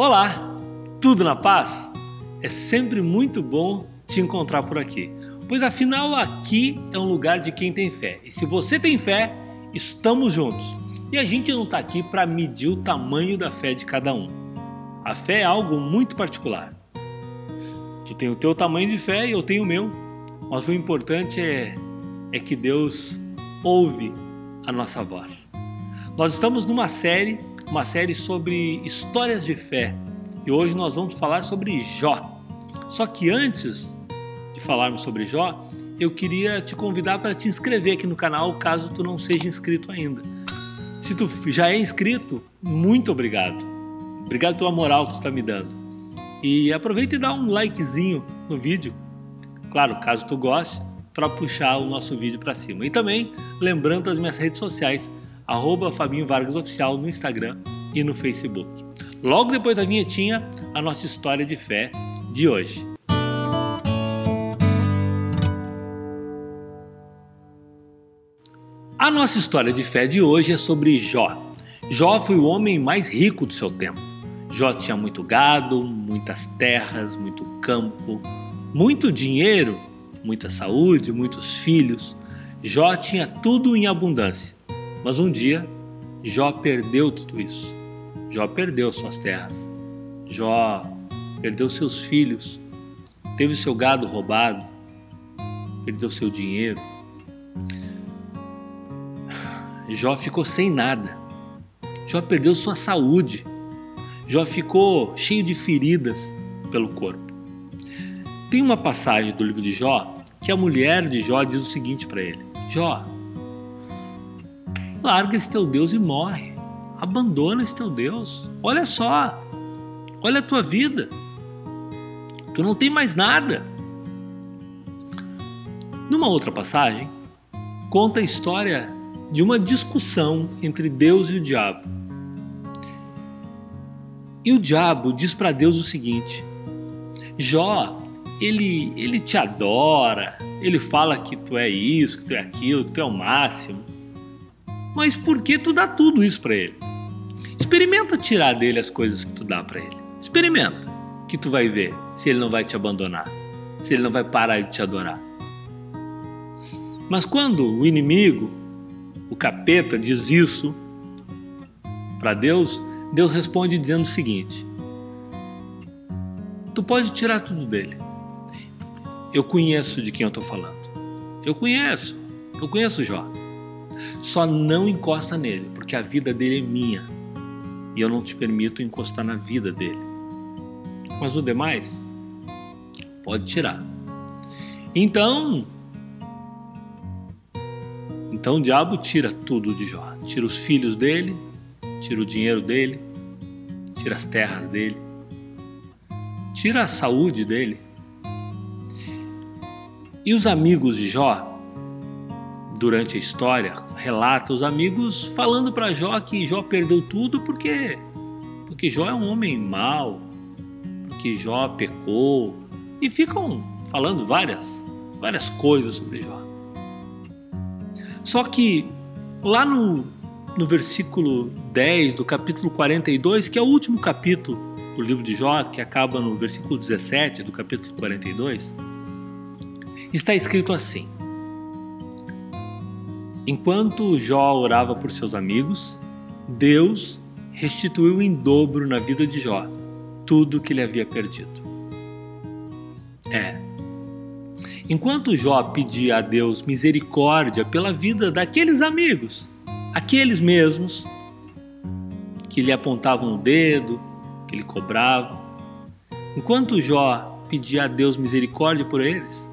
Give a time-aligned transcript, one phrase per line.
[0.00, 0.56] Olá,
[1.00, 1.90] tudo na paz?
[2.40, 5.10] É sempre muito bom te encontrar por aqui,
[5.48, 8.20] pois afinal aqui é um lugar de quem tem fé.
[8.22, 9.34] E se você tem fé,
[9.74, 10.72] estamos juntos.
[11.10, 14.28] E a gente não está aqui para medir o tamanho da fé de cada um.
[15.04, 16.72] A fé é algo muito particular.
[18.06, 19.90] Tu tem o teu tamanho de fé e eu tenho o meu.
[20.48, 21.74] Mas o importante é,
[22.30, 23.18] é que Deus
[23.64, 24.14] ouve
[24.64, 25.48] a nossa voz.
[26.16, 27.40] Nós estamos numa série
[27.70, 29.94] uma série sobre histórias de fé.
[30.46, 32.40] E hoje nós vamos falar sobre Jó.
[32.88, 33.96] Só que antes
[34.54, 35.68] de falarmos sobre Jó,
[36.00, 39.92] eu queria te convidar para te inscrever aqui no canal, caso tu não seja inscrito
[39.92, 40.22] ainda.
[41.00, 43.64] Se tu já é inscrito, muito obrigado.
[44.24, 45.68] Obrigado pela moral que tu está me dando.
[46.42, 48.94] E aproveita e dá um likezinho no vídeo.
[49.70, 50.80] Claro, caso tu goste,
[51.12, 52.86] para puxar o nosso vídeo para cima.
[52.86, 55.10] E também lembrando as minhas redes sociais,
[55.48, 57.56] arroba Fabinho Vargas Oficial no Instagram
[57.94, 58.84] e no Facebook.
[59.22, 61.90] Logo depois da vinhetinha, a nossa história de fé
[62.32, 62.86] de hoje.
[68.98, 71.50] A nossa história de fé de hoje é sobre Jó.
[71.88, 73.98] Jó foi o homem mais rico do seu tempo.
[74.50, 78.20] Jó tinha muito gado, muitas terras, muito campo,
[78.74, 79.80] muito dinheiro,
[80.22, 82.14] muita saúde, muitos filhos.
[82.62, 84.57] Jó tinha tudo em abundância.
[85.04, 85.68] Mas um dia,
[86.22, 87.74] Jó perdeu tudo isso.
[88.30, 89.56] Jó perdeu suas terras.
[90.26, 90.84] Jó
[91.40, 92.60] perdeu seus filhos.
[93.36, 94.66] Teve seu gado roubado.
[95.84, 96.80] Perdeu seu dinheiro.
[99.88, 101.18] Jó ficou sem nada.
[102.06, 103.44] Jó perdeu sua saúde.
[104.26, 106.32] Jó ficou cheio de feridas
[106.70, 107.32] pelo corpo.
[108.50, 112.06] Tem uma passagem do livro de Jó que a mulher de Jó diz o seguinte
[112.06, 112.38] para ele:
[112.68, 113.04] Jó,
[115.02, 116.52] Larga esse teu Deus e morre.
[117.00, 118.50] Abandona esse teu Deus.
[118.62, 119.38] Olha só.
[120.20, 121.08] Olha a tua vida.
[122.54, 123.64] Tu não tem mais nada.
[126.10, 127.08] Numa outra passagem,
[127.90, 128.88] conta a história
[129.30, 131.86] de uma discussão entre Deus e o diabo.
[134.44, 136.44] E o diabo diz para Deus o seguinte:
[137.36, 138.00] Jó,
[138.40, 142.92] ele, ele te adora, ele fala que tu é isso, que tu é aquilo, que
[142.92, 143.84] tu é o máximo.
[144.94, 146.74] Mas por que tu dá tudo isso para ele?
[147.58, 149.96] Experimenta tirar dele as coisas que tu dá para ele.
[150.20, 150.88] Experimenta,
[151.28, 153.30] que tu vai ver se ele não vai te abandonar,
[153.80, 155.20] se ele não vai parar de te adorar.
[157.08, 158.50] Mas quando o inimigo,
[159.30, 160.74] o capeta, diz isso
[162.18, 162.82] para Deus,
[163.12, 164.66] Deus responde dizendo o seguinte:
[166.74, 167.96] Tu pode tirar tudo dele.
[169.32, 170.78] Eu conheço de quem eu estou falando.
[171.44, 172.16] Eu conheço.
[172.60, 173.30] Eu conheço Jó.
[174.22, 177.18] Só não encosta nele, porque a vida dele é minha
[177.98, 179.98] e eu não te permito encostar na vida dele.
[181.20, 181.98] Mas o demais,
[183.24, 183.82] pode tirar.
[184.94, 185.66] Então,
[188.32, 190.16] então o diabo tira tudo de Jó.
[190.24, 191.36] Tira os filhos dele,
[192.00, 193.00] tira o dinheiro dele,
[193.96, 194.96] tira as terras dele,
[196.54, 197.80] tira a saúde dele.
[200.24, 201.47] E os amigos de Jó
[202.78, 207.98] durante a história, relata os amigos falando para Jó que Jó perdeu tudo porque
[208.66, 210.20] porque Jó é um homem mau,
[211.08, 212.54] porque Jó pecou
[213.02, 214.84] e ficam falando várias
[215.20, 216.40] várias coisas sobre Jó.
[218.22, 218.86] Só que
[219.42, 220.04] lá no,
[220.56, 224.58] no versículo 10 do capítulo 42, que é o último capítulo
[224.96, 228.74] do livro de Jó, que acaba no versículo 17 do capítulo 42,
[230.12, 231.08] está escrito assim:
[233.48, 235.98] Enquanto Jó orava por seus amigos,
[236.46, 237.18] Deus
[237.50, 239.66] restituiu em dobro na vida de Jó
[240.26, 241.62] tudo que ele havia perdido.
[243.30, 243.58] É.
[244.86, 249.48] Enquanto Jó pedia a Deus misericórdia pela vida daqueles amigos,
[249.94, 251.06] aqueles mesmos
[252.50, 253.98] que lhe apontavam o dedo,
[254.46, 255.40] que lhe cobravam,
[256.36, 259.48] enquanto Jó pedia a Deus misericórdia por eles,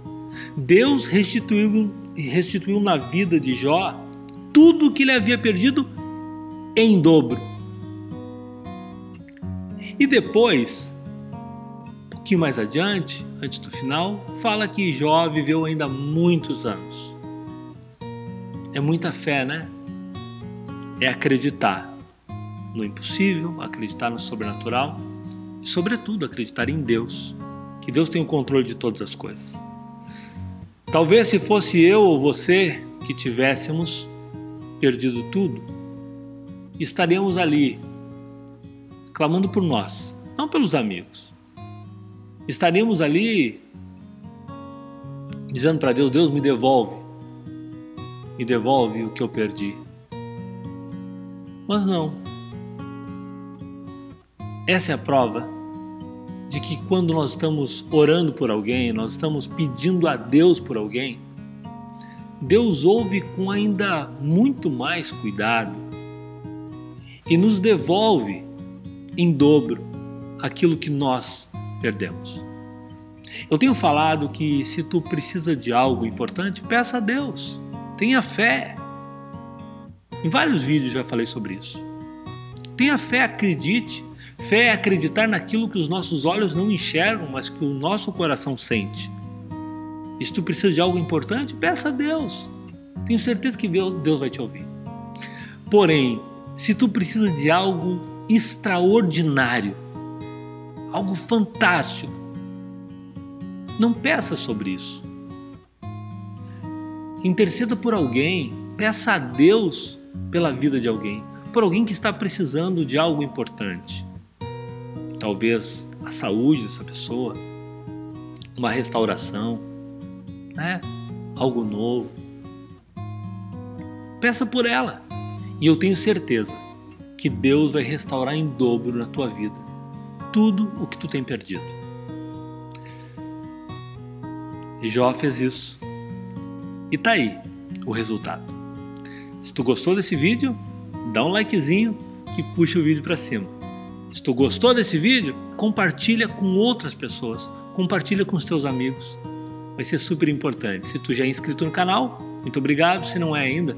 [0.58, 3.94] Deus restituiu restituiu na vida de Jó
[4.54, 5.88] tudo o que ele havia perdido
[6.76, 7.40] em dobro.
[10.00, 10.96] E depois,
[12.08, 17.16] um pouquinho mais adiante, antes do final, fala que Jó viveu ainda muitos anos.
[18.74, 19.70] É muita fé, né?
[21.00, 21.94] É acreditar
[22.74, 25.00] no impossível, acreditar no sobrenatural
[25.62, 27.36] e, sobretudo, acreditar em Deus,
[27.82, 29.65] que Deus tem o controle de todas as coisas.
[30.96, 34.10] Talvez se fosse eu ou você que tivéssemos
[34.80, 35.62] perdido tudo,
[36.80, 37.78] estaríamos ali
[39.12, 41.34] clamando por nós, não pelos amigos.
[42.48, 43.60] Estaremos ali
[45.52, 46.96] dizendo para Deus: Deus me devolve,
[48.38, 49.76] me devolve o que eu perdi.
[51.68, 52.14] Mas não.
[54.66, 55.46] Essa é a prova
[56.56, 61.20] de que quando nós estamos orando por alguém, nós estamos pedindo a Deus por alguém,
[62.42, 65.76] Deus ouve com ainda muito mais cuidado
[67.30, 68.42] e nos devolve
[69.18, 69.84] em dobro
[70.42, 71.50] aquilo que nós
[71.82, 72.42] perdemos.
[73.52, 77.60] Eu tenho falado que se tu precisa de algo importante, peça a Deus.
[77.98, 78.78] Tenha fé.
[80.24, 81.84] Em vários vídeos já falei sobre isso.
[82.78, 84.06] Tenha fé, acredite.
[84.38, 88.58] Fé é acreditar naquilo que os nossos olhos não enxergam, mas que o nosso coração
[88.58, 89.10] sente.
[90.20, 92.50] E se tu precisa de algo importante, peça a Deus.
[93.06, 94.66] Tenho certeza que Deus vai te ouvir.
[95.70, 96.22] Porém,
[96.56, 98.00] se tu precisa de algo
[98.30, 99.76] extraordinário,
[100.92, 102.14] algo fantástico,
[103.80, 105.04] não peça sobre isso.
[107.24, 110.00] Interceda por alguém, peça a Deus
[110.32, 114.05] pela vida de alguém, por alguém que está precisando de algo importante.
[115.26, 117.34] Talvez a saúde dessa pessoa,
[118.56, 119.60] uma restauração,
[120.54, 120.80] né?
[121.36, 122.12] algo novo.
[124.22, 125.02] Peça por ela.
[125.60, 126.56] E eu tenho certeza
[127.18, 129.56] que Deus vai restaurar em dobro na tua vida
[130.32, 131.64] tudo o que tu tem perdido.
[134.80, 135.80] E Jó fez isso.
[136.92, 137.36] E tá aí
[137.84, 138.44] o resultado.
[139.42, 140.56] Se tu gostou desse vídeo,
[141.12, 141.98] dá um likezinho
[142.36, 143.65] que puxa o vídeo para cima.
[144.16, 149.20] Se tu gostou desse vídeo, compartilha com outras pessoas, compartilha com os teus amigos.
[149.76, 150.88] Vai ser super importante.
[150.88, 153.06] Se tu já é inscrito no canal, muito obrigado.
[153.06, 153.76] Se não é ainda,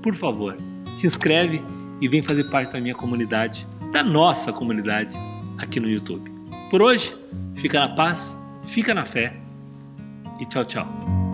[0.00, 0.56] por favor,
[0.94, 1.60] se inscreve
[2.00, 5.16] e vem fazer parte da minha comunidade, da nossa comunidade
[5.58, 6.30] aqui no YouTube.
[6.70, 7.12] Por hoje,
[7.56, 9.34] fica na paz, fica na fé
[10.38, 11.29] e tchau, tchau.